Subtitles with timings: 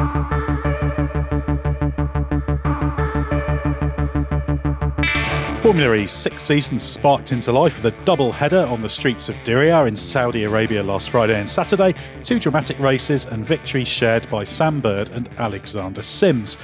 [0.00, 0.49] Thank you.
[5.60, 9.36] Formula E's sixth season sparked into life with a double header on the streets of
[9.44, 14.42] Diriyah in Saudi Arabia last Friday and Saturday, two dramatic races and victories shared by
[14.42, 16.56] Sam Bird and Alexander Sims.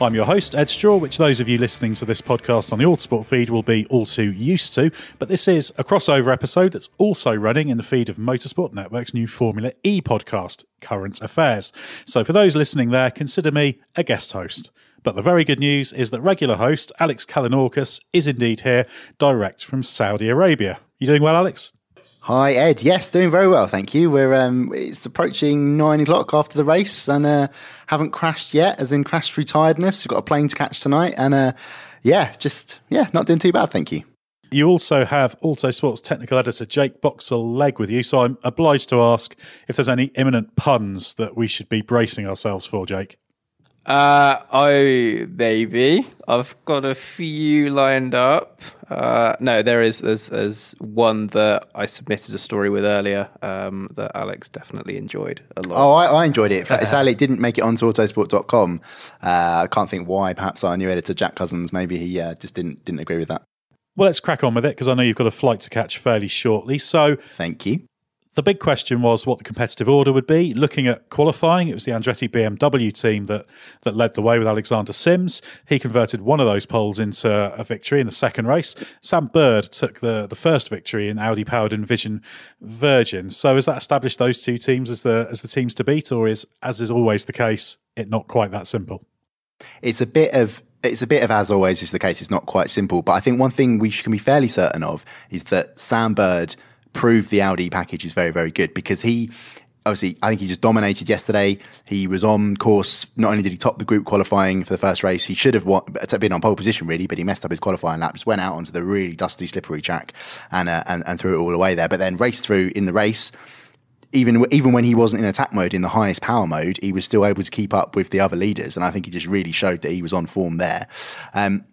[0.00, 2.84] I'm your host, Ed Straw, which those of you listening to this podcast on the
[2.84, 4.92] Autosport feed will be all too used to.
[5.18, 9.14] But this is a crossover episode that's also running in the feed of Motorsport Network's
[9.14, 11.72] new Formula E podcast, Current Affairs.
[12.06, 14.70] So for those listening there, consider me a guest host.
[15.04, 18.86] But the very good news is that regular host Alex Kalinauckas is indeed here,
[19.18, 20.80] direct from Saudi Arabia.
[20.98, 21.72] You doing well, Alex?
[22.20, 24.10] Hi Ed, yes, doing very well, thank you.
[24.10, 27.48] We're um, it's approaching nine o'clock after the race, and uh,
[27.86, 30.04] haven't crashed yet, as in crashed through tiredness.
[30.04, 31.52] We've got a plane to catch tonight, and uh,
[32.02, 34.02] yeah, just yeah, not doing too bad, thank you.
[34.50, 39.36] You also have Autosport's technical editor Jake Boxall-Legge with you, so I'm obliged to ask
[39.68, 43.18] if there's any imminent puns that we should be bracing ourselves for, Jake.
[43.86, 46.06] Uh, oh, maybe.
[46.26, 48.62] I've got a few lined up.
[48.88, 53.88] Uh, no, there is there's, there's one that I submitted a story with earlier um,
[53.94, 55.78] that Alex definitely enjoyed a lot.
[55.78, 56.66] Oh, I, I enjoyed it.
[56.66, 58.80] Sadly, it didn't make it onto autosport.com.
[59.22, 60.32] Uh, I can't think why.
[60.32, 63.42] Perhaps our new editor, Jack Cousins, maybe he uh, just didn't didn't agree with that.
[63.96, 65.98] Well, let's crack on with it because I know you've got a flight to catch
[65.98, 66.78] fairly shortly.
[66.78, 67.86] So, thank you.
[68.34, 70.52] The big question was what the competitive order would be.
[70.54, 73.46] Looking at qualifying, it was the Andretti BMW team that
[73.82, 75.40] that led the way with Alexander Sims.
[75.68, 78.74] He converted one of those poles into a victory in the second race.
[79.00, 82.22] Sam Bird took the, the first victory in Audi powered Envision
[82.60, 83.30] Virgin.
[83.30, 86.26] So has that established those two teams as the as the teams to beat, or
[86.26, 89.06] is as is always the case, it not quite that simple?
[89.80, 92.20] It's a bit of it's a bit of as always is the case.
[92.20, 95.04] It's not quite simple, but I think one thing we can be fairly certain of
[95.30, 96.56] is that Sam Bird
[96.94, 99.30] proved the Audi package is very, very good because he
[99.86, 101.58] obviously, I think he just dominated yesterday.
[101.86, 103.06] He was on course.
[103.16, 105.66] Not only did he top the group qualifying for the first race, he should have
[105.66, 105.82] won,
[106.18, 108.72] been on pole position really, but he messed up his qualifying laps, went out onto
[108.72, 110.14] the really dusty, slippery track
[110.50, 111.88] and uh, and, and threw it all away there.
[111.88, 113.32] But then raced through in the race.
[114.12, 117.04] Even even when he wasn't in attack mode in the highest power mode, he was
[117.04, 119.50] still able to keep up with the other leaders, and I think he just really
[119.50, 120.86] showed that he was on form there.
[121.34, 121.64] Um,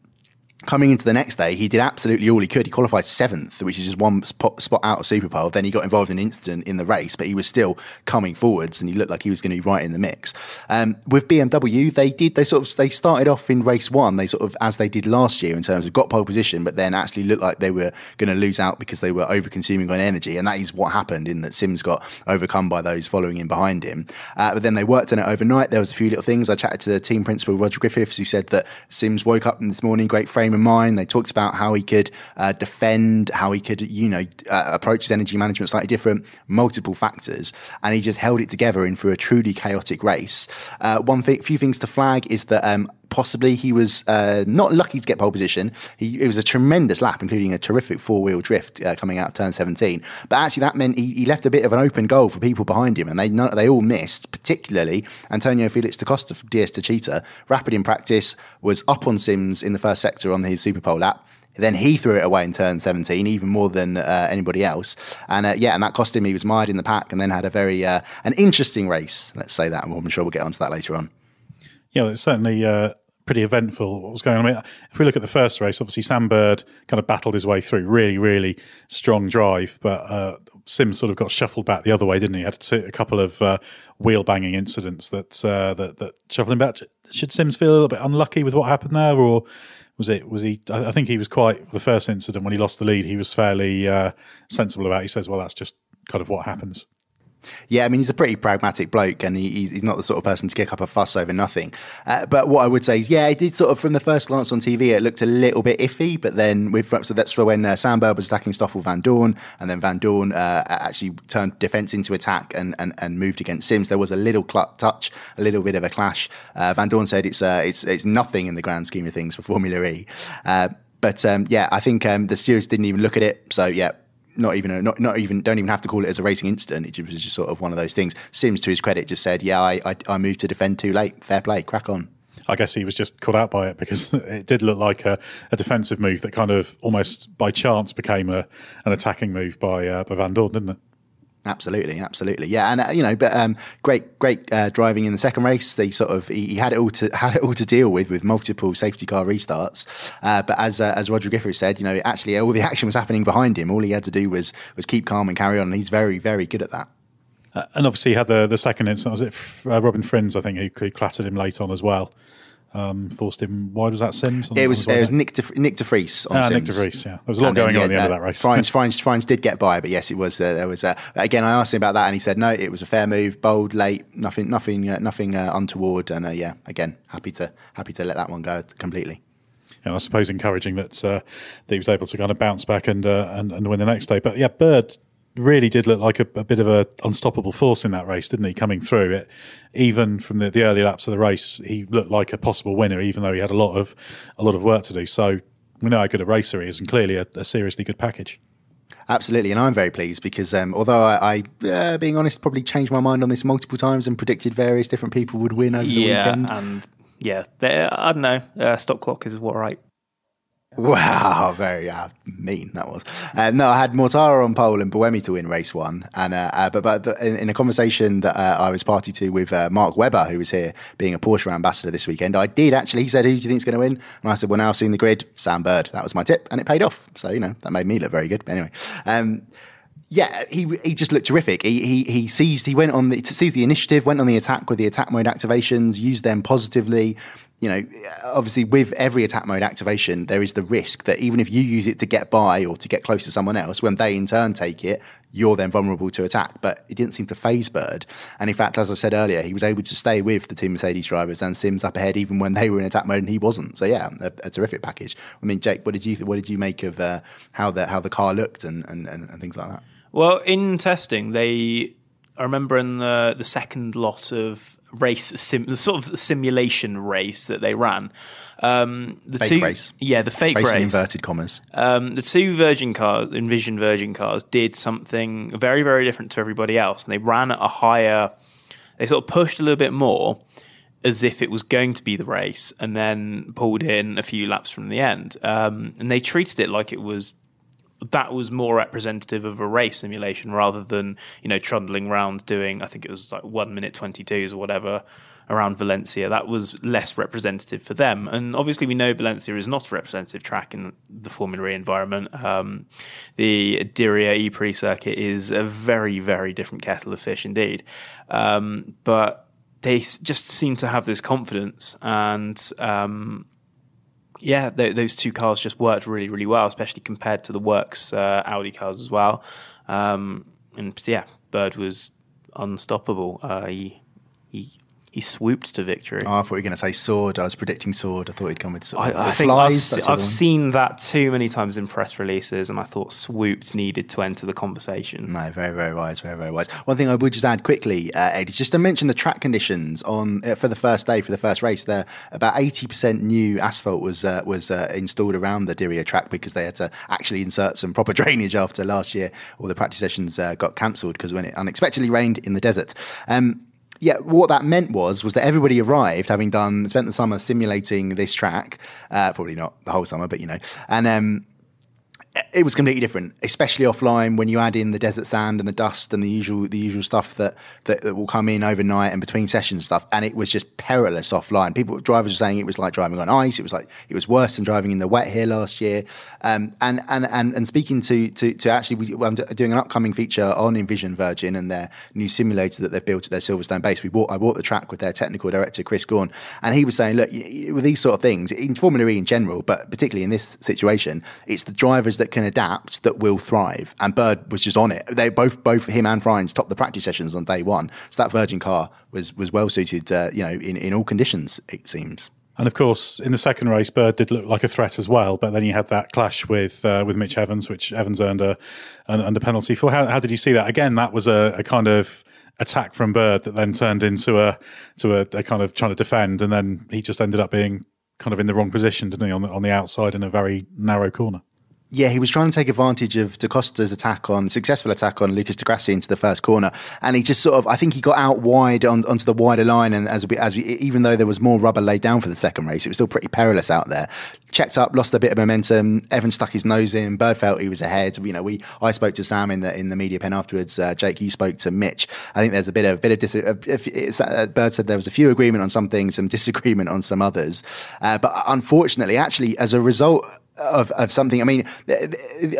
[0.65, 2.65] coming into the next day, he did absolutely all he could.
[2.65, 5.51] He qualified seventh, which is just one spot, spot out of Superpole.
[5.51, 8.35] Then he got involved in an incident in the race, but he was still coming
[8.35, 10.33] forwards and he looked like he was going to be right in the mix.
[10.69, 14.27] Um, with BMW, they did, they sort of, they started off in race one, they
[14.27, 16.93] sort of, as they did last year in terms of got pole position, but then
[16.93, 19.99] actually looked like they were going to lose out because they were over consuming on
[19.99, 20.37] energy.
[20.37, 23.83] And that is what happened in that Sims got overcome by those following in behind
[23.83, 24.05] him.
[24.37, 25.71] Uh, but then they worked on it overnight.
[25.71, 26.49] There was a few little things.
[26.49, 29.81] I chatted to the team principal, Roger Griffiths, who said that Sims woke up this
[29.81, 30.97] morning, great frame frame of mind.
[30.97, 35.03] They talked about how he could uh, defend, how he could, you know, uh, approach
[35.03, 37.53] his energy management slightly different, multiple factors,
[37.83, 40.47] and he just held it together in through a truly chaotic race.
[40.81, 44.73] Uh, one thing, few things to flag is that um, possibly he was uh, not
[44.73, 45.71] lucky to get pole position.
[45.97, 49.27] He, it was a tremendous lap, including a terrific four wheel drift uh, coming out
[49.27, 50.01] of turn 17.
[50.29, 52.65] But actually, that meant he, he, left a bit of an open goal for people
[52.65, 57.23] behind him, and they they all missed, particularly Antonio Felix da Costa from DS Techeetah.
[57.49, 60.99] Rapid in practice was up on Sims in the first sector on his Super Pole
[60.99, 61.27] lap.
[61.55, 64.95] Then he threw it away in turn 17, even more than uh, anybody else.
[65.27, 66.23] And uh, yeah, and that cost him.
[66.23, 69.33] He was mired in the pack, and then had a very uh, an interesting race.
[69.35, 69.83] Let's say that.
[69.83, 71.09] and I'm sure we'll get onto that later on.
[71.91, 72.93] Yeah, it's certainly uh,
[73.31, 74.45] pretty eventful what was going on.
[74.45, 74.61] I mean,
[74.91, 77.61] if we look at the first race, obviously Sam Bird kind of battled his way
[77.61, 78.57] through, really, really
[78.89, 80.35] strong drive, but uh,
[80.65, 82.41] Sims sort of got shuffled back the other way, didn't he?
[82.41, 83.57] Had a couple of uh,
[83.99, 86.75] wheel banging incidents that, uh, that that shuffled him back.
[87.09, 89.45] Should Sims feel a little bit unlucky with what happened there, or
[89.97, 90.59] was it was he?
[90.69, 93.05] I think he was quite the first incident when he lost the lead.
[93.05, 94.11] He was fairly uh,
[94.49, 94.99] sensible about.
[94.99, 95.03] it.
[95.03, 95.77] He says, "Well, that's just
[96.09, 96.85] kind of what happens."
[97.69, 100.23] Yeah, I mean, he's a pretty pragmatic bloke and he, he's not the sort of
[100.23, 101.73] person to kick up a fuss over nothing.
[102.05, 104.27] Uh, but what I would say is, yeah, it did sort of, from the first
[104.27, 106.19] glance on TV, it looked a little bit iffy.
[106.19, 109.69] But then, with so that's for when uh, Sam Bird was attacking Stoffel Vandoorne, and
[109.69, 113.89] then Vandoorne uh, actually turned defence into attack and, and, and moved against Sims.
[113.89, 116.29] There was a little cl- touch, a little bit of a clash.
[116.55, 119.41] Uh, Vandoorne said it's, uh, it's, it's nothing in the grand scheme of things for
[119.41, 120.05] Formula E.
[120.45, 120.69] Uh,
[121.01, 123.51] but um, yeah, I think um, the stewards didn't even look at it.
[123.51, 123.91] So yeah,
[124.37, 126.49] not even a, not not even don't even have to call it as a racing
[126.49, 126.97] incident.
[126.97, 128.13] It was just sort of one of those things.
[128.31, 131.23] Sims, to his credit, just said, "Yeah, I I, I moved to defend too late.
[131.23, 132.09] Fair play, crack on."
[132.47, 135.19] I guess he was just caught out by it because it did look like a,
[135.51, 138.47] a defensive move that kind of almost by chance became a,
[138.85, 140.77] an attacking move by uh, by Vandoorne, didn't it?
[141.43, 145.17] Absolutely, absolutely, yeah, and uh, you know, but um, great, great uh, driving in the
[145.17, 145.73] second race.
[145.73, 148.11] They sort of he, he, had it all to had it all to deal with
[148.11, 150.13] with multiple safety car restarts.
[150.21, 152.93] Uh, but as uh, as Roger Griffith said, you know, actually all the action was
[152.93, 153.71] happening behind him.
[153.71, 156.19] All he had to do was was keep calm and carry on, and he's very,
[156.19, 156.87] very good at that.
[157.55, 159.11] Uh, and obviously, he had the the second incident.
[159.11, 160.35] Was it uh, Robin Frijns?
[160.35, 162.13] I think who, who clattered him late on as well
[162.73, 163.91] um, forced him wide.
[163.91, 164.49] Was that Sims?
[164.55, 164.87] it was.
[164.87, 166.61] It was Nyck de, Nyck de Vries on ah, Sims.
[166.61, 167.05] Nyck de Vries.
[167.05, 168.41] Yeah, there was a lot and going then, on at the end of that race.
[168.41, 170.39] Fines, Frijns, Frijns did get by, but yes, it was.
[170.39, 170.83] Uh, there was.
[170.83, 172.51] Uh, again, I asked him about that, and he said no.
[172.51, 176.29] It was a fair move, bold, late, nothing, nothing, uh, nothing uh, untoward, and uh,
[176.29, 179.21] yeah, again, happy to happy to let that one go completely.
[179.83, 181.19] And I suppose encouraging that uh,
[181.67, 184.05] that he was able to kind of bounce back and and, and win the next
[184.05, 184.19] day.
[184.19, 184.97] But yeah, Bird
[185.35, 188.45] really did look like a, a, bit of a unstoppable force in that race, didn't
[188.45, 188.53] he?
[188.53, 189.29] Coming through it,
[189.73, 192.99] even from the, the early laps of the race, he looked like a possible winner,
[192.99, 193.95] even though he had a lot of
[194.37, 195.05] a lot of work to do.
[195.05, 195.39] So
[195.81, 198.39] we know how good a racer he is, and clearly a, a seriously good package.
[199.09, 202.91] Absolutely, and I'm very pleased because um, although I, I uh, being honest, probably changed
[202.91, 205.91] my mind on this multiple times and predicted various different people would win over the
[205.91, 206.51] yeah, weekend.
[206.51, 206.87] and
[207.19, 208.41] yeah, I don't know.
[208.59, 209.79] Uh, stop clock is what right.
[210.77, 213.03] Wow, very uh, mean that was.
[213.35, 216.49] Uh, no, I had Mortara on pole and Buemi to win race one, and uh,
[216.53, 219.69] uh but, but, in, in, a conversation that uh, I was party to with uh,
[219.69, 223.03] Mark Webber, who was here being a Porsche ambassador this weekend, I did actually.
[223.03, 224.69] He said, "Who do you think is going to win?" And I said, "Well, now
[224.69, 227.09] I've seen the grid, Sam Bird." That was my tip, and it paid off.
[227.15, 228.45] So you know that made me look very good.
[228.45, 228.71] But anyway.
[229.05, 229.41] Um,
[230.13, 231.63] yeah, he he just looked terrific.
[231.63, 232.65] He he he seized.
[232.65, 234.05] He went on the to seize the initiative.
[234.05, 236.01] Went on the attack with the attack mode activations.
[236.01, 237.15] Used them positively.
[237.61, 237.85] You know,
[238.23, 241.87] obviously with every attack mode activation, there is the risk that even if you use
[241.87, 244.53] it to get by or to get close to someone else, when they in turn
[244.53, 246.59] take it, you're then vulnerable to attack.
[246.61, 248.05] But it didn't seem to phase Bird.
[248.39, 250.69] And in fact, as I said earlier, he was able to stay with the two
[250.69, 253.37] Mercedes drivers and Sims up ahead even when they were in attack mode and he
[253.37, 253.77] wasn't.
[253.77, 255.15] So yeah, a, a terrific package.
[255.41, 257.21] I mean, Jake, what did you what did you make of uh,
[257.51, 259.83] how the how the car looked and, and, and, and things like that?
[260.11, 261.93] Well, in testing, they
[262.37, 267.47] I remember in the the second lot of race sim, the sort of simulation race
[267.47, 268.11] that they ran.
[268.59, 270.83] Um, the fake two, race, yeah, the fake race, race.
[270.83, 271.61] inverted commas.
[271.73, 276.77] Um, the two Virgin cars, Envision Virgin cars, did something very, very different to everybody
[276.77, 278.31] else, and they ran at a higher.
[278.99, 280.39] They sort of pushed a little bit more,
[281.03, 284.45] as if it was going to be the race, and then pulled in a few
[284.45, 285.37] laps from the end.
[285.41, 287.33] Um, and they treated it like it was
[288.09, 292.81] that was more representative of a race simulation rather than you know trundling around doing
[292.81, 295.03] I think it was like one minute twenty twos or whatever
[295.49, 296.29] around Valencia.
[296.29, 300.43] That was less representative for them, and obviously we know Valencia is not a representative
[300.43, 302.33] track in the Formula E environment.
[302.43, 302.85] Um,
[303.35, 307.83] the Diriyah E-Prix circuit is a very very different kettle of fish indeed,
[308.29, 309.47] um, but
[309.81, 312.71] they just seem to have this confidence and.
[312.79, 313.45] Um,
[314.41, 318.11] yeah, th- those two cars just worked really, really well, especially compared to the works
[318.13, 319.43] uh, Audi cars as well.
[319.87, 320.45] Um,
[320.77, 322.11] and yeah, Bird was
[322.55, 323.39] unstoppable.
[323.41, 324.01] Uh, he
[324.49, 324.71] he
[325.13, 326.21] he swooped to victory.
[326.25, 327.37] Oh, I thought you were going to say sword.
[327.37, 328.29] I was predicting sword.
[328.29, 329.13] I thought he'd come with sword.
[329.13, 331.85] I, I think flies, I've, that's se- the I've seen that too many times in
[331.85, 335.33] press releases, and I thought swooped needed to enter the conversation.
[335.33, 336.69] No, very, very wise, very, very wise.
[336.85, 339.41] One thing I would just add quickly, uh, Ed, is just to mention the track
[339.41, 341.83] conditions on uh, for the first day for the first race.
[341.83, 346.29] There, about eighty percent new asphalt was uh, was uh, installed around the Diriyah track
[346.29, 349.29] because they had to actually insert some proper drainage after last year.
[349.59, 352.93] All the practice sessions uh, got cancelled because when it unexpectedly rained in the desert.
[353.27, 353.67] Um,
[354.01, 358.09] yeah, what that meant was was that everybody arrived having done spent the summer simulating
[358.09, 358.79] this track,
[359.11, 360.57] uh, probably not the whole summer, but you know,
[360.89, 361.45] and um,
[362.53, 365.73] it was completely different, especially offline when you add in the desert sand and the
[365.73, 369.19] dust and the usual the usual stuff that, that, that will come in overnight and
[369.19, 370.05] between sessions and stuff.
[370.13, 371.75] And it was just perilous offline.
[371.75, 373.59] People drivers were saying it was like driving on ice.
[373.59, 376.03] It was like it was worse than driving in the wet here last year.
[376.41, 380.13] Um, and, and and and speaking to to, to actually, we, I'm doing an upcoming
[380.13, 384.03] feature on Envision Virgin and their new simulator that they've built at their Silverstone base.
[384.03, 387.17] We I bought the track with their technical director Chris Gorn, and he was saying,
[387.17, 390.57] look, with these sort of things in Formula E in general, but particularly in this
[390.61, 393.95] situation, it's the drivers that can adapt that will thrive.
[393.99, 395.03] And Bird was just on it.
[395.07, 397.91] They both, both him and Frijns topped the practice sessions on day one.
[398.11, 401.59] So that Virgin car was was well suited, uh, you know, in, in all conditions.
[401.69, 402.29] It seems.
[402.57, 405.35] And of course, in the second race, Bird did look like a threat as well.
[405.37, 408.55] But then you had that clash with uh, with Mitch Evans, which Evans earned a
[409.07, 409.89] an, a penalty for.
[409.89, 410.69] How, how did you see that?
[410.69, 412.23] Again, that was a, a kind of
[412.59, 414.59] attack from Bird that then turned into a
[414.99, 417.83] to a, a kind of trying to defend, and then he just ended up being
[418.19, 420.29] kind of in the wrong position, didn't he, on the on the outside in a
[420.29, 421.41] very narrow corner.
[421.93, 425.33] Yeah, he was trying to take advantage of Da Costa's attack on successful attack on
[425.33, 426.71] Lucas di Grassi into the first corner,
[427.01, 429.65] and he just sort of I think he got out wide on, onto the wider
[429.65, 432.29] line, and as we, as we, even though there was more rubber laid down for
[432.29, 434.07] the second race, it was still pretty perilous out there.
[434.51, 436.01] Checked up, lost a bit of momentum.
[436.11, 437.17] Evan stuck his nose in.
[437.17, 438.17] Bird felt he was ahead.
[438.25, 440.79] You know, we I spoke to Sam in the in the media pen afterwards.
[440.79, 442.07] Uh, Jake, you spoke to Mitch.
[442.35, 443.35] I think there's a bit of bit of dis-
[444.21, 447.21] uh, Bird said there was a few agreement on some things, some disagreement on some
[447.21, 447.63] others,
[447.99, 450.25] uh, but unfortunately, actually, as a result
[450.57, 451.41] of, of something.
[451.41, 451.65] I mean,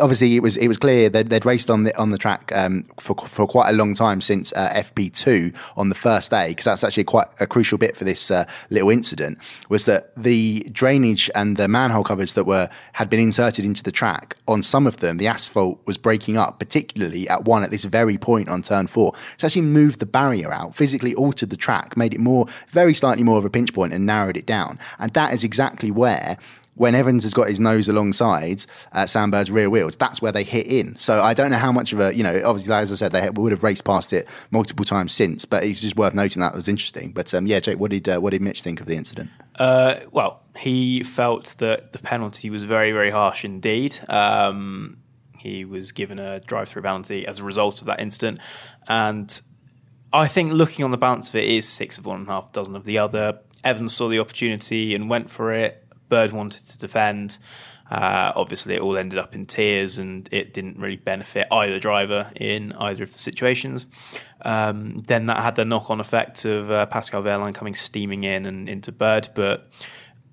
[0.00, 2.84] obviously it was it was clear that they'd raced on the on the track um,
[2.98, 6.64] for for quite a long time since uh, FP two on the first day because
[6.64, 11.30] that's actually quite a crucial bit for this uh, little incident was that the drainage
[11.34, 14.98] and the manhole covers that were had been inserted into the track on some of
[14.98, 18.86] them the asphalt was breaking up, particularly at one at this very point on turn
[18.86, 19.12] four.
[19.34, 23.22] It's actually moved the barrier out, physically altered the track, made it more very slightly
[23.22, 26.38] more of a pinch point and narrowed it down, and that is exactly where
[26.74, 30.42] when Evans has got his nose alongside uh, Sam Bird's rear wheels, that's where they
[30.42, 30.98] hit in.
[30.98, 33.28] So I don't know how much of a, you know, obviously, as I said, they
[33.30, 36.68] would have raced past it multiple times since, but it's just worth noting that was
[36.68, 37.12] interesting.
[37.12, 39.30] But um, yeah, Jake, what did, uh, what did Mitch think of the incident?
[39.56, 43.98] Uh, well, he felt that the penalty was very, very harsh indeed.
[44.08, 44.96] Um,
[45.36, 48.38] he was given a drive-through penalty as a result of that incident,
[48.88, 49.40] and
[50.12, 52.52] I think looking on the balance of it is six of one and a half
[52.52, 53.40] dozen of the other.
[53.64, 55.81] Evans saw the opportunity and went for it.
[56.12, 57.38] Bird wanted to defend.
[57.90, 62.30] Uh, obviously, it all ended up in tears, and it didn't really benefit either driver
[62.36, 63.86] in either of the situations.
[64.42, 68.68] Um, then that had the knock-on effect of uh, Pascal Wehrlein coming steaming in and
[68.68, 69.70] into Bird, but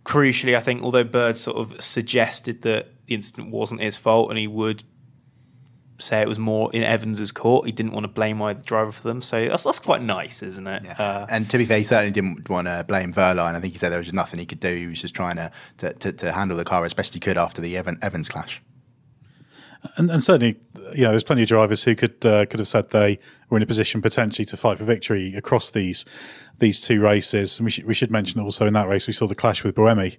[0.03, 4.37] crucially, I think although Bird sort of suggested that the incident wasn't his fault and
[4.37, 4.83] he would
[6.01, 9.07] say it was more in Evans's court, he didn't want to blame either driver for
[9.07, 9.21] them.
[9.21, 10.99] So that's that's quite nice, isn't it?
[10.99, 13.55] Uh, and to be fair, he certainly didn't want to blame Wehrlein.
[13.55, 14.75] I think he said there was just nothing he could do.
[14.75, 17.37] He was just trying to to, to, to handle the car as best he could
[17.37, 18.61] after the Evan, Evans clash.
[19.95, 20.59] And, and certainly,
[20.93, 23.63] you know, there's plenty of drivers who could uh, could have said they were in
[23.63, 26.05] a position potentially to fight for victory across these
[26.57, 27.59] these two races.
[27.59, 29.75] And we should we should mention also in that race we saw the clash with
[29.75, 30.17] Buemi.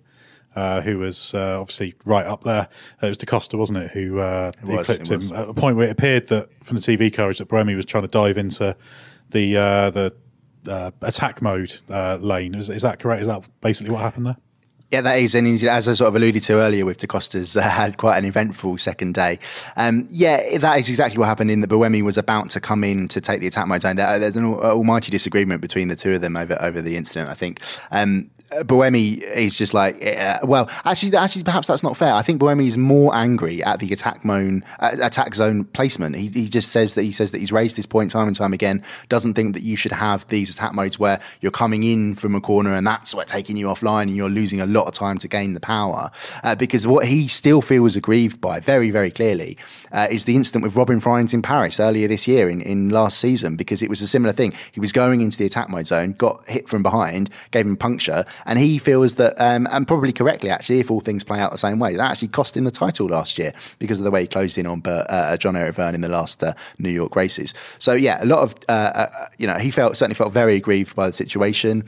[0.56, 2.68] Uh, who was uh, obviously right up there?
[3.02, 3.92] Uh, it was Da Costa, wasn't it?
[3.92, 5.28] Who, uh, who was, clipped it was.
[5.28, 7.86] him at a point where it appeared that from the TV coverage that Buemi was
[7.86, 8.76] trying to dive into
[9.30, 10.12] the uh, the
[10.68, 12.54] uh, attack mode uh, lane.
[12.54, 13.22] Is, is that correct?
[13.22, 14.36] Is that basically what happened there?
[14.90, 17.60] Yeah, that is, and as I sort of alluded to earlier, with Da Costa's uh,
[17.62, 19.38] had quite an eventful second day.
[19.76, 21.48] Um, yeah, that is exactly what happened.
[21.48, 23.94] In that Buemi was about to come in to take the attack mode zone.
[23.94, 27.28] There's an almighty disagreement between the two of them over over the incident.
[27.30, 27.60] I think.
[27.92, 28.30] Um,
[28.62, 32.14] Buemi is just like, uh, well, actually, actually, perhaps that's not fair.
[32.14, 36.16] I think Buemi is more angry at the attack zone, uh, attack zone placement.
[36.16, 38.52] He, he just says that he says that he's raised this point time and time
[38.52, 38.82] again.
[39.08, 42.40] Doesn't think that you should have these attack modes where you're coming in from a
[42.40, 45.28] corner and that's what taking you offline and you're losing a lot of time to
[45.28, 46.10] gain the power.
[46.42, 49.56] Uh, because what he still feels aggrieved by, very, very clearly,
[49.92, 53.18] uh, is the incident with Robin Frijns in Paris earlier this year in, in last
[53.18, 54.52] season, because it was a similar thing.
[54.72, 58.24] He was going into the attack mode zone, got hit from behind, gave him puncture,
[58.46, 61.58] and he feels that, um, and probably correctly actually, if all things play out the
[61.58, 64.26] same way, that actually cost him the title last year because of the way he
[64.26, 67.54] closed in on uh, Jean-Eric Vergne in the last uh, New York races.
[67.78, 70.94] So yeah, a lot of uh, uh, you know he felt certainly felt very aggrieved
[70.96, 71.84] by the situation.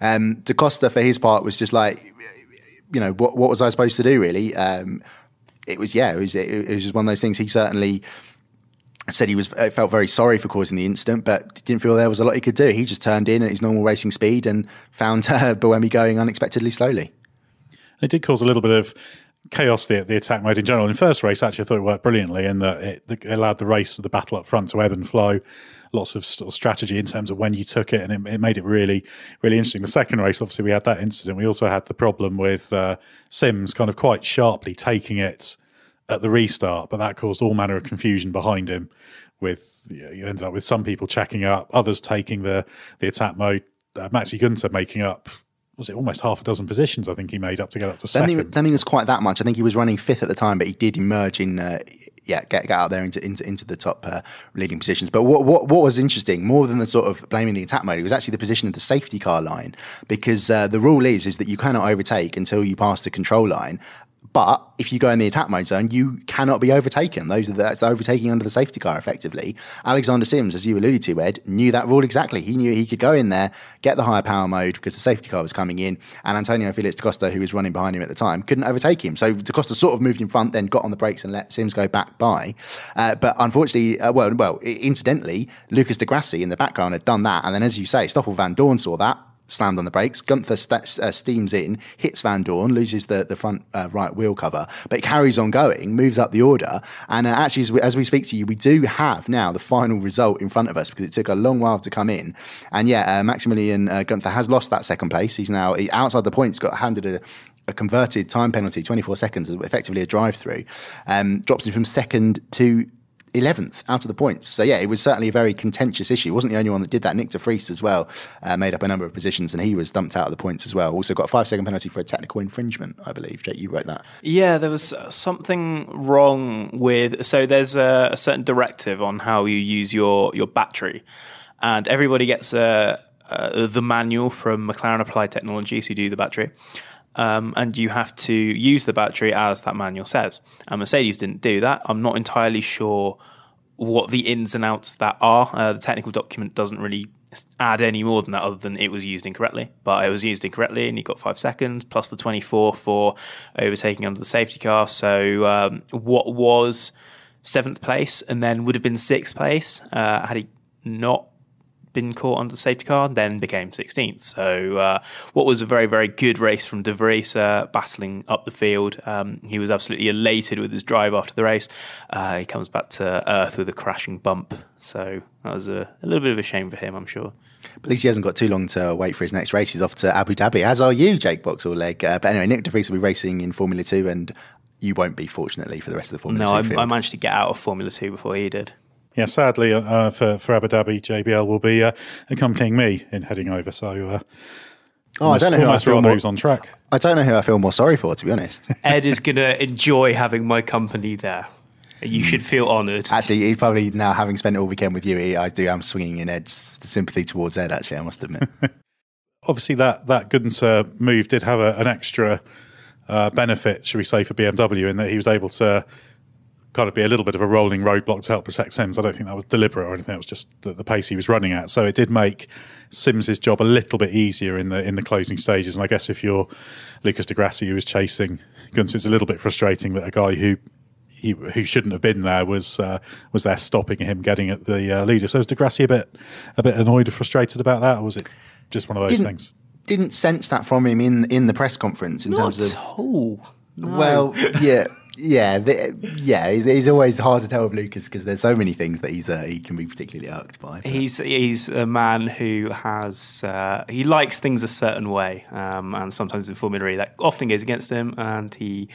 [0.00, 2.14] Um, Da Costa for his part was just like,
[2.92, 4.54] you know, what what was I supposed to do really?
[4.54, 5.02] Um,
[5.66, 7.38] it was yeah, it was it, it was just one of those things.
[7.38, 8.02] He certainly
[9.12, 12.08] said he was uh, felt very sorry for causing the incident, but didn't feel there
[12.08, 12.68] was a lot he could do.
[12.68, 17.12] He just turned in at his normal racing speed and found uh, going unexpectedly slowly.
[18.00, 18.94] It did cause a little bit of
[19.50, 20.88] chaos the the attack mode in general.
[20.88, 23.66] In first race, actually, I thought it worked brilliantly in that it, it allowed the
[23.66, 25.40] race, the battle up front, to ebb and flow.
[25.92, 28.64] Lots of strategy in terms of when you took it, and it, it, made it
[28.64, 29.04] really,
[29.42, 29.82] really interesting.
[29.82, 31.36] The second race, obviously, we had that incident.
[31.36, 32.96] We also had the problem with uh,
[33.30, 35.56] Sims kind of quite sharply taking it
[36.08, 38.90] at the restart, but that caused all manner of confusion behind him.
[39.40, 42.64] With you, know, you ended up with some people checking up, others taking the
[42.98, 43.64] the attack mode.
[43.96, 45.28] Uh, Maxi Günther making up
[45.76, 47.08] was it almost half a dozen positions?
[47.08, 48.30] I think he made up to get up to second.
[48.30, 49.40] I don't think, it was quite that much.
[49.40, 51.58] I think he was running fifth at the time, but he did emerge in.
[51.58, 51.80] Uh,
[52.26, 54.22] yeah, get, get out there into into, into the top uh,
[54.54, 55.10] leading positions.
[55.10, 57.98] But what, what what was interesting, more than the sort of blaming the attack mode,
[57.98, 59.74] it was actually the position of the safety car line
[60.08, 63.48] because uh, the rule is is that you cannot overtake until you pass the control
[63.48, 63.78] line,
[64.32, 67.28] but if you go in the attack mode zone, you cannot be overtaken.
[67.28, 69.54] Those are the, that's overtaking under the safety car effectively.
[69.84, 72.40] Alexander Sims, as you alluded to, Ed, knew that rule exactly.
[72.40, 73.52] He knew he could go in there,
[73.82, 77.00] get the higher power mode because the safety car was coming in, and Antonio Felix
[77.00, 79.14] Costa, who was running behind him at the time, couldn't overtake him.
[79.14, 81.74] So Costa sort of moved in front, then got on the brakes and let Sims
[81.74, 82.54] go back by.
[82.96, 87.22] Uh, but unfortunately, uh, well, well, incidentally, Lucas di Grassi in the background had done
[87.24, 90.22] that, and then as you say, Stoffel Vandoorne saw that slammed on the brakes.
[90.22, 94.66] Günther st- uh, steams in, hits Vandoorne, loses the, the front uh, right wheel cover,
[94.88, 96.80] but carries on going, moves up the order.
[97.08, 99.58] And uh, actually, as we, as we, speak to you, we do have now the
[99.58, 102.34] final result in front of us because it took a long while to come in.
[102.72, 105.36] And yeah, uh, Maximilian uh, Günther has lost that second place.
[105.36, 107.20] He's now he, outside the points, got handed a,
[107.68, 110.64] a converted time penalty, 24 seconds, effectively a drive through,
[111.06, 112.88] um, drops him from second to
[113.34, 114.48] 11th out of the points.
[114.48, 116.32] So yeah, it was certainly a very contentious issue.
[116.32, 117.16] Wasn't the only one that did that.
[117.16, 118.08] Nyck de Vries as well
[118.42, 120.64] uh, made up a number of positions, and he was dumped out of the points
[120.66, 120.92] as well.
[120.92, 123.42] Also got a five second penalty for a technical infringement, I believe.
[123.42, 124.04] Jake, you wrote that.
[124.22, 127.26] Yeah, there was something wrong with.
[127.26, 131.02] So there's a, a certain directive on how you use your your battery,
[131.60, 133.00] and everybody gets a.
[133.30, 136.50] Uh, the manual from McLaren Applied Technologies who do the battery.
[137.16, 140.40] Um, and you have to use the battery as that manual says.
[140.66, 141.82] And Mercedes didn't do that.
[141.86, 143.18] I'm not entirely sure
[143.76, 145.50] what the ins and outs of that are.
[145.52, 147.06] Uh, the technical document doesn't really
[147.58, 149.70] add any more than that, other than it was used incorrectly.
[149.82, 153.14] But it was used incorrectly, and you got five seconds plus the 24 for
[153.58, 154.88] overtaking under the safety car.
[154.88, 156.92] So um, what was
[157.42, 160.48] seventh place and then would have been sixth place uh, had he
[160.84, 161.28] not
[161.94, 164.22] been caught under the safety car, then became 16th.
[164.22, 164.98] So, uh,
[165.32, 169.00] what was a very, very good race from De Vries, uh, battling up the field.
[169.06, 171.68] Um, he was absolutely elated with his drive after the race.
[172.10, 174.54] Uh, he comes back to earth with a crashing bump.
[174.78, 177.32] So, that was a, a little bit of a shame for him, I'm sure.
[177.76, 179.72] But at least he hasn't got too long to wait for his next race.
[179.72, 182.04] He's off to Abu Dhabi, as are you, Jake Boxall-Legge.
[182.04, 184.34] Uh, but anyway, Nyck de Vries will be racing in Formula 2 and
[184.80, 187.12] you won't be, fortunately, for the rest of the Formula no, 2 No, I managed
[187.12, 188.74] to get out of Formula 2 before he did
[189.16, 191.92] yeah, sadly uh, uh, for for Abu Dhabi, JBL will be uh,
[192.30, 193.70] accompanying me in heading over.
[193.70, 194.18] So, uh,
[195.20, 196.68] oh, almost, I don't know who I feel more, on track.
[196.90, 198.70] I don't know who I feel more sorry for, to be honest.
[198.84, 201.46] Ed is going to enjoy having my company there.
[202.02, 203.08] You should feel honoured.
[203.10, 205.68] Actually, he probably now having spent all weekend with you, he, I do.
[205.68, 207.72] I'm swinging in Ed's sympathy towards Ed.
[207.72, 208.48] Actually, I must admit.
[209.46, 212.42] Obviously, that that Günther move did have a, an extra
[213.08, 215.84] uh, benefit, should we say, for BMW in that he was able to
[216.74, 218.98] kind of be a little bit of a rolling roadblock to help protect Sims.
[218.98, 220.14] I don't think that was deliberate or anything.
[220.14, 221.70] It was just the, the pace he was running at.
[221.70, 222.48] So it did make
[222.90, 225.76] Sims's job a little bit easier in the in the closing stages.
[225.76, 226.46] And I guess if you're
[227.02, 228.40] Lucas di Grassi who was chasing
[228.72, 230.56] Günther, it's a little bit frustrating that a guy who
[231.08, 232.98] he, who shouldn't have been there was uh,
[233.32, 235.28] was there stopping him getting at the uh, leader.
[235.28, 236.14] So was di Grassi a bit
[236.56, 238.28] a bit annoyed or frustrated about that, or was it
[238.70, 239.54] just one of those didn't, things?
[239.86, 242.78] Didn't sense that from him in in the press conference in Not terms of.
[242.98, 243.40] Oh,
[243.76, 243.96] no.
[243.96, 244.88] Well, yeah.
[245.16, 248.72] Yeah, the, yeah, he's, he's, always hard to tell with Lucas because there's so many
[248.72, 250.80] things that he's uh, he can be particularly irked by.
[250.80, 250.90] But.
[250.90, 256.12] He's he's a man who has uh, he likes things a certain way, um, and
[256.12, 258.88] sometimes in Formula E that often goes against him, and he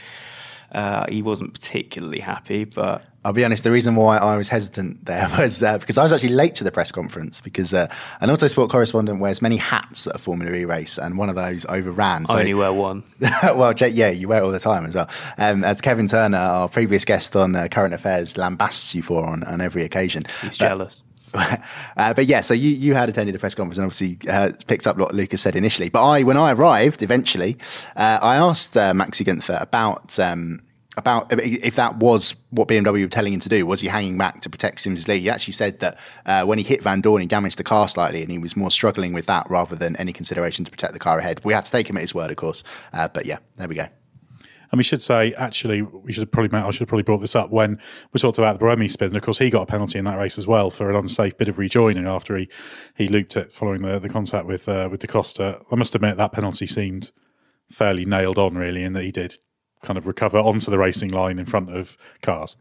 [0.72, 5.04] Uh, he wasn't particularly happy, but I'll be honest, the reason why I was hesitant
[5.04, 8.30] there was uh, because I was actually late to the press conference because uh, an
[8.30, 12.26] autosport correspondent wears many hats at a Formula E race, and one of those overran.
[12.26, 13.02] So, I only wear one.
[13.42, 15.08] well, yeah, you wear it all the time as well.
[15.36, 19.44] Um, as Kevin Turner, our previous guest on uh, Current Affairs, lambasts you for on,
[19.44, 20.24] on every occasion.
[20.40, 21.02] He's but, jealous.
[21.96, 24.86] Uh, but yeah, so you, you had attended the press conference and obviously uh, picked
[24.86, 25.90] up what Lucas said initially.
[25.90, 27.58] But I, when I arrived, eventually,
[27.94, 30.60] uh, I asked uh, Maxi Günther about um,
[30.96, 33.66] about if that was what BMW were telling him to do.
[33.66, 35.20] Was he hanging back to protect Sims' lead?
[35.20, 38.30] He actually said that uh, when he hit Vandoorne, he damaged the car slightly, and
[38.30, 41.40] he was more struggling with that rather than any consideration to protect the car ahead.
[41.44, 42.64] We have to take him at his word, of course.
[42.92, 43.86] Uh, but yeah, there we go.
[44.70, 47.50] And we should say, actually, we should probably I should have probably brought this up
[47.50, 47.80] when
[48.12, 49.08] we talked about the Buemi spin.
[49.08, 51.36] And of course, he got a penalty in that race as well for an unsafe
[51.36, 52.48] bit of rejoining after he
[52.96, 55.60] he looped it following the, the contact with uh, with Da Costa.
[55.70, 57.10] I must admit that penalty seemed
[57.68, 59.36] fairly nailed on, really, in that he did
[59.82, 62.56] kind of recover onto the racing line in front of cars.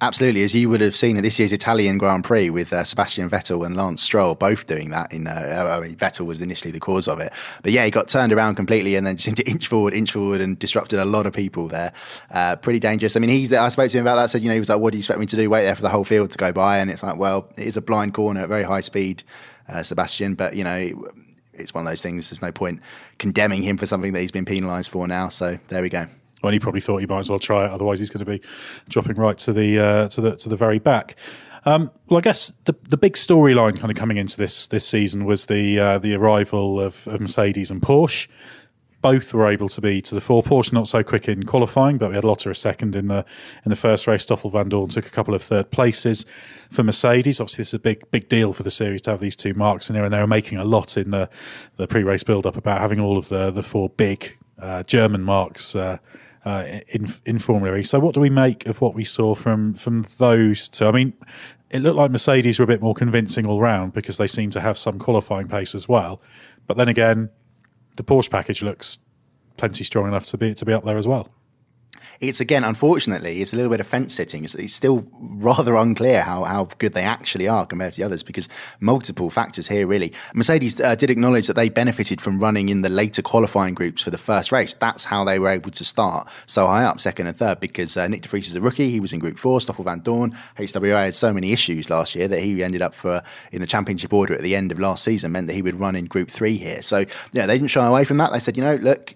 [0.00, 3.30] Absolutely, as you would have seen at this year's Italian Grand Prix with uh, Sebastian
[3.30, 5.12] Vettel and Lance Stroll both doing that.
[5.12, 8.08] In uh, I mean, Vettel was initially the cause of it, but yeah, he got
[8.08, 11.04] turned around completely and then just seemed to inch forward, inch forward, and disrupted a
[11.04, 11.92] lot of people there.
[12.32, 13.16] Uh, pretty dangerous.
[13.16, 13.52] I mean, he's.
[13.52, 14.30] I spoke to him about that.
[14.30, 15.48] Said, you know, he was like, "What do you expect me to do?
[15.48, 17.76] Wait there for the whole field to go by?" And it's like, well, it is
[17.76, 19.22] a blind corner at very high speed,
[19.68, 20.34] uh, Sebastian.
[20.34, 21.08] But you know,
[21.52, 22.30] it's one of those things.
[22.30, 22.80] There's no point
[23.18, 25.28] condemning him for something that he's been penalised for now.
[25.28, 26.08] So there we go
[26.44, 27.70] when he probably thought he might as well try it.
[27.70, 28.40] Otherwise, he's going to be
[28.88, 31.16] dropping right to the uh, to the to the very back.
[31.66, 35.24] Um, well, I guess the the big storyline kind of coming into this this season
[35.24, 38.28] was the uh, the arrival of, of, Mercedes and Porsche.
[39.00, 40.42] Both were able to be to the fore.
[40.42, 43.24] Porsche not so quick in qualifying, but we had Lotterer second in the
[43.64, 44.22] in the first race.
[44.22, 46.26] Stoffel Vandoorne took a couple of third places
[46.70, 47.40] for Mercedes.
[47.40, 49.88] Obviously, this is a big big deal for the series to have these two marques
[49.88, 51.30] in here, and they were making a lot in the
[51.76, 55.22] the pre race build up about having all of the the four big uh, German
[55.22, 55.74] marques.
[55.74, 55.98] Uh,
[56.44, 57.82] uh, in in Formula E.
[57.82, 60.86] So, what do we make of what we saw from from those two?
[60.86, 61.14] I mean,
[61.70, 64.60] it looked like Mercedes were a bit more convincing all round because they seem to
[64.60, 66.20] have some qualifying pace as well.
[66.66, 67.30] But then again,
[67.96, 68.98] the Porsche package looks
[69.56, 71.28] plenty strong enough to be to be up there as well
[72.20, 74.44] it's again, unfortunately, it's a little bit of fence sitting.
[74.44, 78.22] It's, it's, still rather unclear how, how good they actually are compared to the others
[78.22, 78.48] because
[78.80, 80.12] multiple factors here, really.
[80.34, 84.10] Mercedes uh, did acknowledge that they benefited from running in the later qualifying groups for
[84.10, 84.74] the first race.
[84.74, 88.06] That's how they were able to start so high up, second and third, because uh,
[88.06, 88.90] Nyck de Vries is a rookie.
[88.90, 89.60] He was in Group 4.
[89.60, 93.60] Stoffel Vandoorne, HWA had so many issues last year that he ended up for in
[93.60, 96.06] the championship order at the end of last season, meant that he would run in
[96.06, 96.82] Group 3 here.
[96.82, 98.32] So, yeah, they didn't shy away from that.
[98.32, 99.14] They said, you know, look,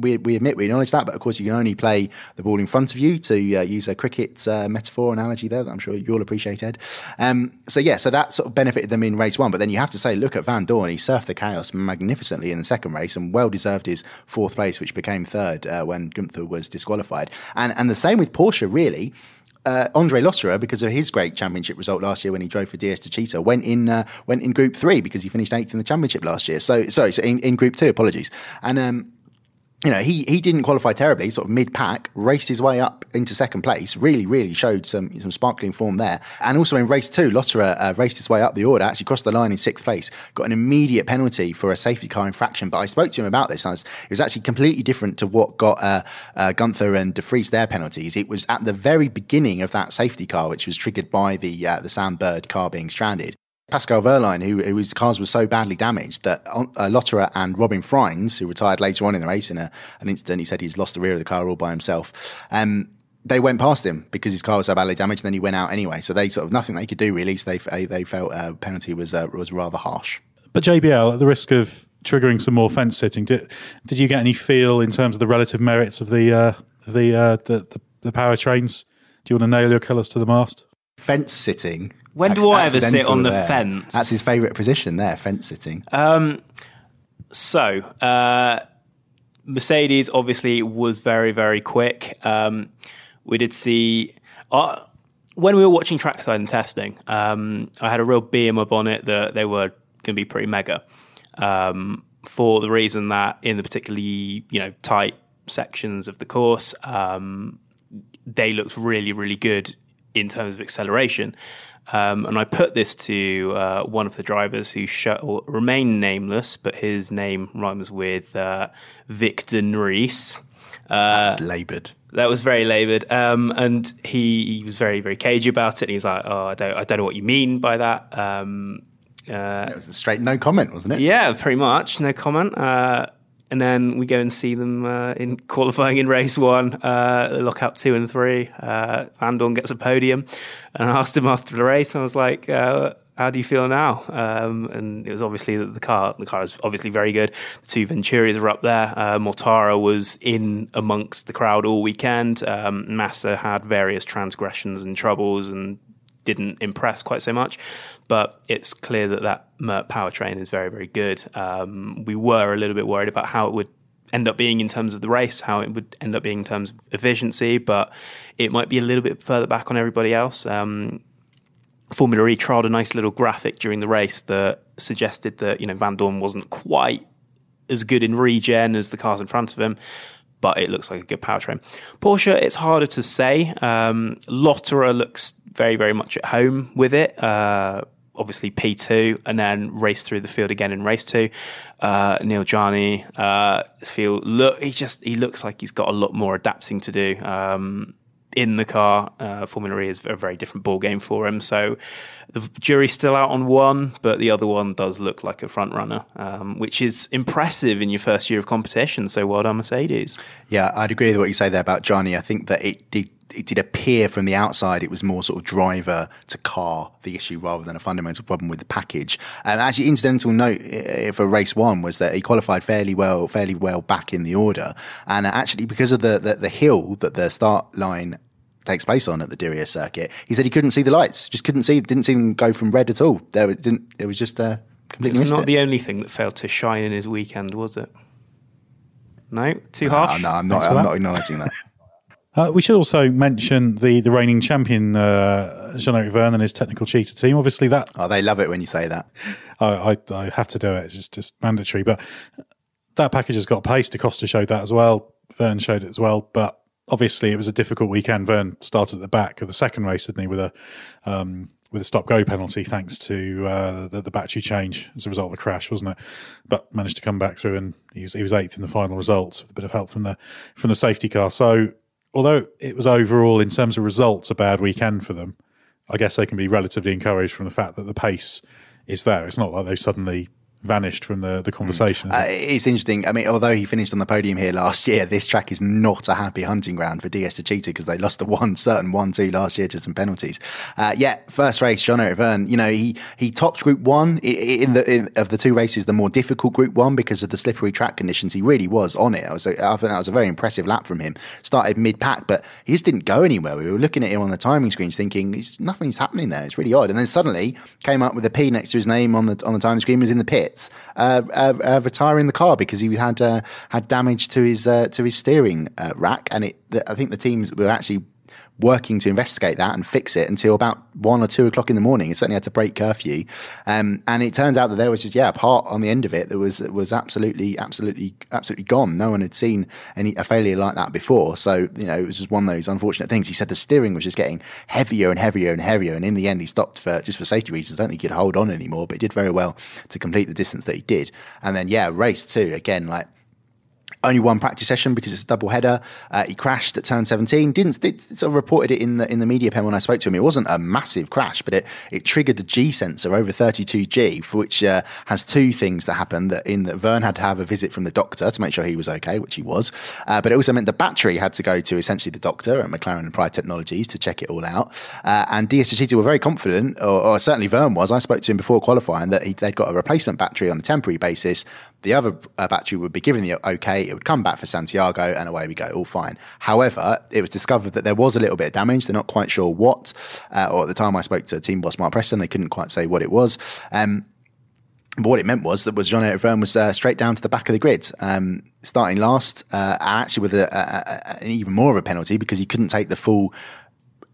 [0.00, 2.58] we, we admit we acknowledge that, but of course you can only play the ball
[2.58, 5.78] in front of you to uh, use a cricket uh, metaphor analogy there that I'm
[5.78, 6.78] sure you all appreciate, Ed.
[7.18, 9.78] Um, so yeah, so that sort of benefited them in race one, but then you
[9.78, 13.16] have to say, look at Vandoorne, he surfed the chaos magnificently in the second race
[13.16, 17.30] and well deserved his fourth place, which became third uh, when Günther was disqualified.
[17.54, 19.12] And and the same with Porsche, really.
[19.66, 22.78] Uh, Andre Lotterer, because of his great championship result last year when he drove for
[22.78, 25.84] DS Techeetah, went in uh, went in Group Three because he finished eighth in the
[25.84, 26.60] championship last year.
[26.60, 28.30] So sorry, so in, in Group Two, apologies.
[28.62, 29.12] And um,
[29.84, 33.06] you know, he he didn't qualify terribly, sort of mid pack, raced his way up
[33.14, 33.96] into second place.
[33.96, 36.20] Really, really showed some some sparkling form there.
[36.40, 39.24] And also in race two, Lotterer uh, raced his way up the order, actually crossed
[39.24, 42.68] the line in sixth place, got an immediate penalty for a safety car infraction.
[42.68, 45.26] But I spoke to him about this, and was, it was actually completely different to
[45.26, 46.02] what got uh,
[46.36, 48.16] uh, Günther and De Vries their penalties.
[48.16, 51.66] It was at the very beginning of that safety car, which was triggered by the
[51.66, 53.34] uh, the Sam Bird car being stranded.
[53.70, 58.38] Pascal Wehrlein, who, whose cars were so badly damaged that uh, Lotterer and Robin Frijns,
[58.38, 60.94] who retired later on in the race in a, an incident, he said he's lost
[60.94, 62.12] the rear of the car all by himself.
[62.50, 62.90] Um,
[63.24, 65.20] they went past him because his car was so badly damaged.
[65.20, 66.00] And then he went out anyway.
[66.00, 67.36] So they sort of nothing they could do really.
[67.36, 70.20] So they they felt uh, penalty was uh, was rather harsh.
[70.52, 73.50] But JBL, at the risk of triggering some more fence sitting, did
[73.86, 76.52] did you get any feel in terms of the relative merits of the uh,
[76.86, 78.84] the, uh, the the the powertrains?
[79.24, 80.64] Do you want to nail your colours to the mast?
[80.96, 83.46] Fence sitting when do I ever sit on the there.
[83.46, 83.92] fence?
[83.92, 85.84] That's his favourite position there, fence sitting.
[85.92, 86.42] Um,
[87.32, 88.60] so, uh,
[89.44, 92.18] Mercedes obviously was very, very quick.
[92.24, 92.70] Um,
[93.24, 94.14] we did see.
[94.50, 94.80] Uh,
[95.34, 98.86] when we were watching trackside and testing, um, I had a real beam up on
[98.86, 100.82] it that they were going to be pretty mega.
[101.38, 105.14] Um, for the reason that in the particularly you know tight
[105.46, 107.58] sections of the course, um,
[108.26, 109.74] they looked really, really good
[110.14, 111.34] in terms of acceleration.
[111.92, 116.56] Um, and I put this to uh, one of the drivers who sh- remain nameless,
[116.56, 118.68] but his name rhymes with uh,
[119.08, 120.36] Victor Nries.
[120.88, 121.90] Uh, That's laboured.
[122.12, 125.82] That was very laboured, um, and he, he, was very very cagey about it.
[125.82, 128.82] And he's like, "Oh, I don't I don't know what you mean by that." Um,
[129.28, 131.00] uh, it was a straight no comment, wasn't it?
[131.00, 132.58] Yeah, pretty much no comment.
[132.58, 133.06] Uh,
[133.50, 137.76] and then we go and see them uh, in qualifying in race one, uh, lockout
[137.76, 138.48] two and three.
[138.58, 140.24] Uh, Vandoorne gets a podium,
[140.74, 143.68] and I asked him after the race, I was like, uh, "How do you feel
[143.68, 147.32] now?" Um, and it was obviously that the car, the car is obviously very good.
[147.62, 148.92] The two Venturias are up there.
[148.96, 152.46] Uh, Mortara was in amongst the crowd all weekend.
[152.46, 155.78] Um, Massa had various transgressions and troubles and
[156.24, 157.58] didn't impress quite so much.
[158.08, 161.24] But it's clear that that powertrain is very, very good.
[161.34, 163.68] Um, we were a little bit worried about how it would
[164.12, 166.44] end up being in terms of the race, how it would end up being in
[166.44, 167.92] terms of efficiency, but
[168.38, 170.46] it might be a little bit further back on everybody else.
[170.46, 171.00] Um,
[171.92, 175.74] Formula E trialed a nice little graphic during the race that suggested that you know
[175.74, 177.06] Vandoorne wasn't quite
[177.68, 179.76] as good in regen as the cars in front of him,
[180.40, 181.60] but it looks like a good powertrain.
[182.00, 183.52] Porsche, it's harder to say.
[183.60, 187.22] Um, Lotterer looks very, very much at home with it.
[187.22, 187.82] Uh,
[188.20, 191.30] obviously P2 and then race through the field again in race two.
[191.80, 196.12] Uh, Neel Jani, uh, feel look, he just he looks like he's got a lot
[196.12, 197.18] more adapting to do.
[197.22, 197.94] Um,
[198.36, 201.40] in the car, uh, Formula E is a very different ball game for him.
[201.40, 201.76] So
[202.32, 205.74] the jury's still out on one, but the other one does look like a front
[205.74, 209.08] runner, um, which is impressive in your first year of competition.
[209.08, 210.16] So well done, Mercedes.
[210.48, 212.16] Yeah, I'd agree with what you say there about Johnny.
[212.16, 215.38] I think that it did it did appear from the outside it was more sort
[215.38, 219.18] of driver to car the issue rather than a fundamental problem with the package.
[219.44, 223.54] Um, actually, incidental note uh, for race one was that he qualified fairly well, fairly
[223.54, 224.74] well back in the order,
[225.06, 228.18] and actually because of the the, the hill that the start line
[228.64, 231.44] takes place on at the Diriyah circuit, he said he couldn't see the lights, just
[231.44, 233.20] couldn't see, didn't see them go from red at all.
[233.32, 233.92] There, it didn't.
[233.98, 235.22] It was just uh, completely.
[235.22, 235.46] It's not it.
[235.46, 237.90] the only thing that failed to shine in his weekend, was it?
[239.30, 240.22] No, too no, harsh.
[240.22, 240.66] No, I'm not.
[240.66, 241.52] I'm not acknowledging that.
[242.36, 246.86] Uh, we should also mention the, the reigning champion, uh, Jean-Eric Vergne and his technical
[246.86, 247.36] cheater team.
[247.36, 249.10] Obviously, that oh, they love it when you say that.
[249.58, 251.82] I, I, I have to do it; it's just, just mandatory.
[251.82, 252.00] But
[252.94, 253.88] that package has got pace.
[253.88, 255.14] Da Costa showed that as well.
[255.34, 256.28] Vergne showed it as well.
[256.32, 258.28] But obviously, it was a difficult weekend.
[258.28, 260.52] Vergne started at the back of the second race, didn't he, with a
[261.04, 265.08] um, with a stop go penalty thanks to uh, the, the, battery change as a
[265.08, 265.98] result of a crash, wasn't it?
[266.48, 268.96] But managed to come back through, and he was he was eighth in the final
[268.96, 270.16] results with a bit of help from the
[270.54, 271.30] from the safety car.
[271.30, 271.72] So
[272.14, 275.36] although it was overall, in terms of results, a bad weekend for them,
[275.88, 278.42] I guess they can be relatively encouraged from the fact that the pace
[278.86, 279.26] is there.
[279.26, 280.28] It's not like they've suddenly
[280.62, 282.10] vanished from the, the conversation.
[282.10, 283.06] Uh, it's interesting.
[283.06, 286.08] I mean, although he finished on the podium here last year, this track is not
[286.08, 289.12] a happy hunting ground for DS to Techeetah because they lost the one certain one
[289.12, 290.38] two last year to some penalties.
[290.76, 292.48] Uh, yeah, first race, John Vergne.
[292.48, 295.92] You know, he he topped Group One in the in, of the two races, the
[295.92, 298.32] more difficult Group One because of the slippery track conditions.
[298.32, 299.24] He really was on it.
[299.24, 301.14] I was I think that was a very impressive lap from him.
[301.42, 303.56] Started mid pack, but he just didn't go anywhere.
[303.56, 306.44] We were looking at him on the timing screens, thinking nothing's happening there.
[306.44, 306.90] It's really odd.
[306.90, 309.54] And then suddenly came up with a P next to his name on the on
[309.54, 310.00] the timing screen.
[310.00, 310.49] Was in the pits.
[310.96, 314.88] Uh, uh, uh, retiring the car because he had uh, had damage to his uh,
[314.88, 316.56] to his steering rack, and it.
[316.70, 318.04] The, I think the teams were actually
[318.60, 321.82] working to investigate that and fix it until about one or two o'clock in the
[321.82, 322.10] morning.
[322.10, 323.24] It certainly had to break curfew,
[323.66, 326.04] um, and it turns out that there was just yeah a part on the end
[326.04, 328.96] of it that was was absolutely absolutely absolutely gone.
[328.96, 332.18] No one had seen any a failure like that before, so you know it was
[332.18, 333.28] just one of those unfortunate things.
[333.28, 336.28] He said the steering was just getting heavier and heavier and heavier, and in the
[336.28, 337.78] end he stopped for just for safety reasons.
[337.78, 339.56] I don't think he could hold on anymore, but he did very well
[339.88, 341.10] to complete the distance that he did.
[341.42, 343.06] And then yeah, race two again like
[344.02, 345.80] only one practice session because it's a double header.
[346.10, 347.52] Uh, he crashed at turn 17.
[347.52, 350.00] Didn't did, sort of reported it in the in the media pen when I spoke
[350.00, 350.14] to him.
[350.14, 354.38] It wasn't a massive crash, but it it triggered the G sensor over 32G, for
[354.38, 356.30] which uh, has two things that happened.
[356.30, 358.64] That in that Vergne had to have a visit from the doctor to make sure
[358.64, 359.72] he was okay, which he was.
[360.06, 362.66] Uh, but it also meant the battery had to go to essentially the doctor at
[362.66, 364.72] McLaren Applied Technologies to check it all out.
[365.04, 367.90] Uh, and Techeetah were very confident, or, or, certainly Vergne was.
[367.90, 370.62] I spoke to him before qualifying that he, they'd got a replacement battery on a
[370.62, 371.44] temporary basis.
[371.82, 373.88] The other uh, battery would be given the okay.
[373.88, 376.18] It would come back for Santiago, and away we go, all fine.
[376.38, 378.86] However, it was discovered that there was a little bit of damage.
[378.86, 379.92] They're not quite sure what.
[380.30, 382.70] Uh, or at the time I spoke to team boss Mark Preston, they couldn't quite
[382.70, 383.38] say what it was.
[383.72, 384.04] Um,
[384.96, 387.28] but what it meant was that was Jean-Eric Vergne was uh, straight down to the
[387.28, 391.30] back of the grid, um, starting last, uh, and actually with a, a, a, an
[391.30, 393.32] even more of a penalty because he couldn't take the full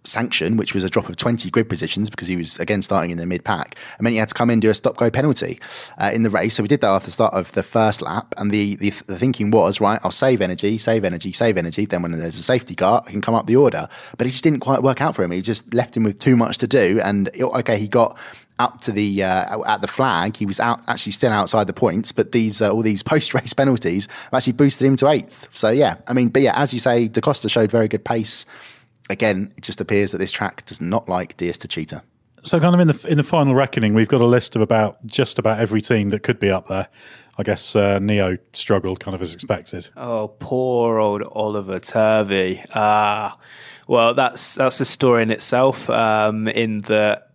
[0.06, 3.18] sanction, which was a drop of 20 grid positions because he was again starting in
[3.18, 3.76] the mid pack.
[3.98, 5.60] I mean, he had to come in and do a stop go penalty
[5.98, 6.54] uh, in the race.
[6.54, 8.34] So we did that after the start of the first lap.
[8.36, 11.86] And the, the, the, thinking was, right, I'll save energy, save energy, save energy.
[11.86, 13.88] Then when there's a safety car, I can come up the order.
[14.16, 15.30] But it just didn't quite work out for him.
[15.30, 17.00] He just left him with too much to do.
[17.02, 18.18] And okay, he got
[18.58, 20.36] up to the uh, at the flag.
[20.36, 23.52] He was out actually still outside the points, but these uh, all these post race
[23.52, 25.48] penalties actually boosted him to eighth.
[25.52, 28.46] So yeah, I mean, but yeah, as you say, Da Costa showed very good pace
[29.10, 32.02] again, it just appears that this track does not like DS Techeetah.
[32.42, 35.04] So, kind of in the in the final reckoning, we've got a list of about
[35.04, 36.88] just about every team that could be up there.
[37.38, 39.90] I guess uh, NIO struggled kind of as expected.
[39.96, 42.62] Oh, poor old Oliver Turvey.
[42.74, 43.36] Ah,
[43.88, 45.90] well, that's that's a story in itself.
[45.90, 47.32] Um, in that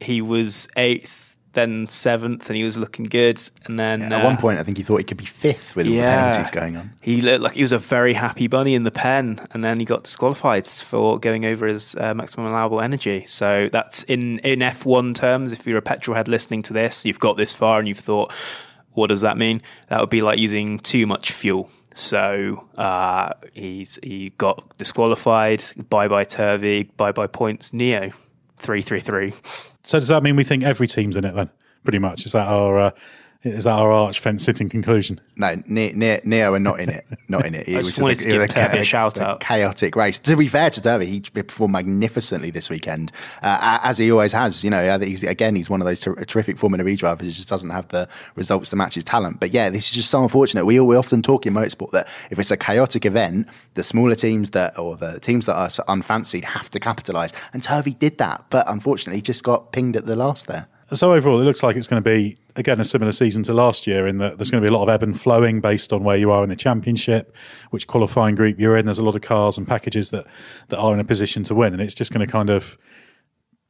[0.00, 1.25] he was eighth
[1.56, 3.40] then seventh, and he was looking good.
[3.64, 5.74] And then yeah, at uh, one point, I think he thought he could be fifth
[5.74, 6.92] with all the penalties going on.
[7.02, 9.84] He looked like he was a very happy bunny in the pen, and then he
[9.84, 13.24] got disqualified for going over his uh, maximum allowable energy.
[13.26, 15.50] So that's in in F1 terms.
[15.50, 18.32] If you're a petrol head listening to this, you've got this far, and you've thought,
[18.92, 19.62] what does that mean?
[19.88, 21.70] That would be like using too much fuel.
[21.94, 25.64] So uh, he's he got disqualified.
[25.88, 26.84] Bye bye Turvey.
[26.84, 27.70] Bye bye points.
[27.70, 28.12] NIO
[28.58, 29.32] three three three.
[29.86, 31.48] So does that mean we think every team's in it then?
[31.84, 32.26] Pretty much.
[32.26, 32.90] Is that our uh,
[33.46, 35.20] is that our arch fence sitting conclusion?
[35.36, 37.06] No, NIO, NIO are not in it.
[37.28, 37.68] Not in it.
[37.68, 39.40] I just wanted to give Turvey a, shout out.
[39.40, 40.18] Chaotic race.
[40.20, 44.64] To be fair to Turvey, he performed magnificently this weekend, uh, as he always has.
[44.64, 47.26] You know, he's, again, he's one of those ter- terrific Formula E drivers.
[47.26, 49.40] He just doesn't have the results to match his talent.
[49.40, 50.64] But yeah, this is just so unfortunate.
[50.64, 54.50] We we often talk in motorsport that if it's a chaotic event, the smaller teams
[54.50, 57.32] that or the teams that are unfancied have to capitalise.
[57.52, 60.68] And Turvey did that, but unfortunately, just got pinged at the last there.
[60.92, 63.86] So overall, it looks like it's going to be again a similar season to last
[63.86, 66.02] year in that there's going to be a lot of ebb and flowing based on
[66.02, 67.34] where you are in the championship,
[67.70, 68.86] which qualifying group you're in.
[68.86, 70.26] There's a lot of cars and packages that
[70.68, 72.78] that are in a position to win, and it's just going to kind of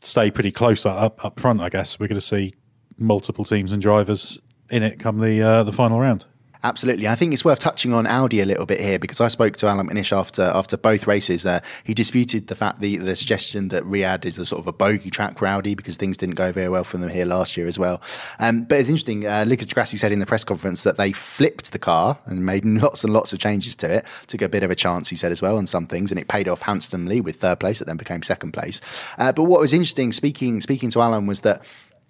[0.00, 1.60] stay pretty close up up front.
[1.60, 2.54] I guess we're going to see
[2.96, 6.26] multiple teams and drivers in it come the uh, the final round.
[6.64, 7.08] Absolutely.
[7.08, 9.66] I think it's worth touching on Audi a little bit here because I spoke to
[9.66, 11.46] Allan McNish after after both races.
[11.46, 14.72] Uh, he disputed the fact the the suggestion that Riyadh is a sort of a
[14.72, 17.66] bogey track for Audi because things didn't go very well for them here last year
[17.66, 18.00] as well.
[18.38, 19.26] Um, but it's interesting.
[19.26, 22.44] Uh, Lucas di Grassi said in the press conference that they flipped the car and
[22.44, 24.06] made lots and lots of changes to it.
[24.26, 26.28] Took a bit of a chance, he said as well, on some things, and it
[26.28, 27.80] paid off handsomely with third place.
[27.80, 28.80] It then became second place.
[29.18, 31.62] Uh, but what was interesting, speaking speaking to Alan, was that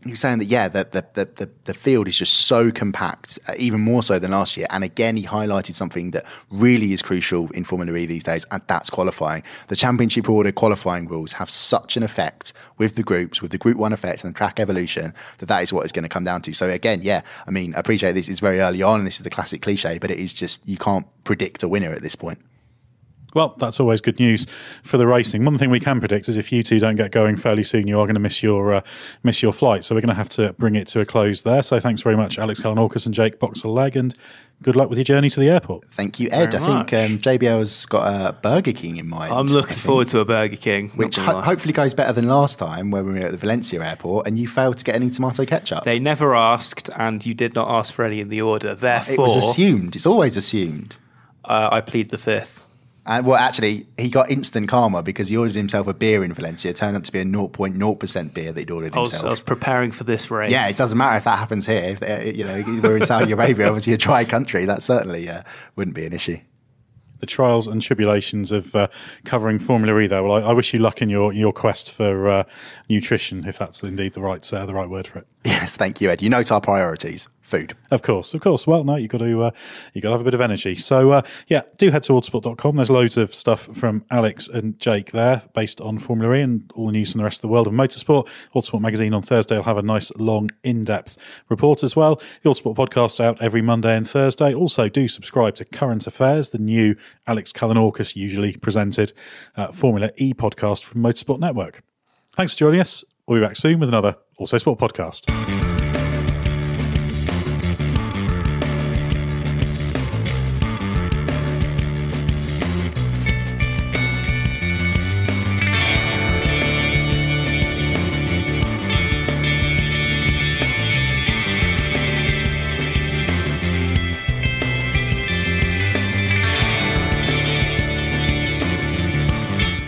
[0.04, 3.38] he was saying that yeah, that the, the, the, the, field is just so compact,
[3.48, 4.66] uh, even more so than last year.
[4.70, 8.62] And again, he highlighted something that really is crucial in Formula E these days, and
[8.66, 9.42] that's qualifying.
[9.68, 13.78] The championship order qualifying rules have such an effect with the groups, with the Group
[13.78, 16.42] One effect and the track evolution, that that is what it's going to come down
[16.42, 16.52] to.
[16.52, 19.24] So again, yeah, I mean, I appreciate this is very early on, and this is
[19.24, 22.38] the classic cliche, but it is just you can't predict a winner at this point.
[23.34, 24.46] Well, that's always good news
[24.82, 25.44] for the racing.
[25.44, 28.00] One thing we can predict is if you two don't get going fairly soon, you
[28.00, 28.80] are going to miss your uh,
[29.22, 29.84] miss your flight.
[29.84, 31.62] So we're going to have to bring it to a close there.
[31.62, 34.14] So thanks very much, Alex Kalinauckas and Jake Boxall-Legge, and
[34.62, 35.84] good luck with your journey to the airport.
[35.90, 36.52] Thank you, Ed.
[36.52, 36.90] Very I much.
[36.90, 39.32] think um, JBL's got a Burger King in mind.
[39.32, 42.90] I'm looking forward to a Burger King, which ho- hopefully goes better than last time
[42.90, 45.84] when we were at the Valencia airport and you failed to get any tomato ketchup.
[45.84, 48.74] They never asked, and you did not ask for any in the order.
[48.74, 49.94] Therefore, it was assumed.
[49.94, 50.96] It's always assumed.
[51.44, 52.62] Uh, I plead the fifth.
[53.07, 56.73] And well, actually, he got instant karma because he ordered himself a beer in Valencia.
[56.73, 58.97] It turned out to be a 0.0% beer that he'd ordered himself.
[58.97, 60.51] I was, I was preparing for this race.
[60.51, 61.97] Yeah, it doesn't matter if that happens here.
[62.01, 64.64] If, uh, you know, we're in Saudi Arabia, obviously a dry country.
[64.64, 65.42] That certainly uh,
[65.77, 66.38] wouldn't be an issue
[67.19, 68.88] the trials and tribulations of uh,
[69.25, 70.07] covering Formula E.
[70.07, 72.45] There, well, I, I, wish you luck in your your quest for uh,
[72.88, 75.27] nutrition, if that's indeed the right uh, the right word for it.
[75.45, 76.23] Yes, thank you, Ed.
[76.23, 77.74] You note our priorities food.
[77.90, 78.66] Of course, of course.
[78.66, 79.50] Well, no, you've got to uh,
[79.94, 80.74] you got to have a bit of energy.
[80.76, 82.76] So uh, yeah, do head to autosport.com.
[82.76, 86.87] There's loads of stuff from Alex and Jake there, based on Formula E and all
[86.87, 88.28] the news from the rest of the world of motorsport.
[88.54, 91.16] Autosport magazine on Thursday will have a nice, long, in-depth
[91.48, 92.16] report as well.
[92.42, 94.52] The Autosport podcast's out every Monday and Thursday.
[94.52, 99.12] Also, do subscribe to Current Affairs, the new Alex Kalinauckas usually presented
[99.56, 101.82] uh, Formula E podcast from Motorsport Network.
[102.35, 103.04] Thanks for joining us.
[103.26, 105.86] We'll be back soon with another Autosport podcast.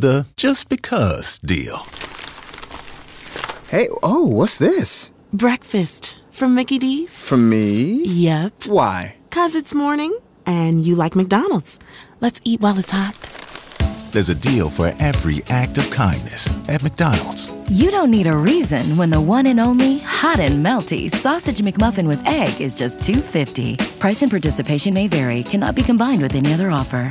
[0.00, 1.84] The just because deal.
[3.68, 5.12] Hey, oh, what's this?
[5.30, 7.22] Breakfast from Mickey D's.
[7.22, 8.02] From me?
[8.04, 8.64] Yep.
[8.64, 9.18] Why?
[9.30, 11.78] Cause it's morning and you like McDonald's.
[12.18, 13.12] Let's eat while it's hot.
[14.12, 17.52] There's a deal for every act of kindness at McDonald's.
[17.68, 22.08] You don't need a reason when the one and only hot and melty sausage McMuffin
[22.08, 23.76] with egg is just 250.
[23.98, 25.42] Price and participation may vary.
[25.42, 27.10] Cannot be combined with any other offer.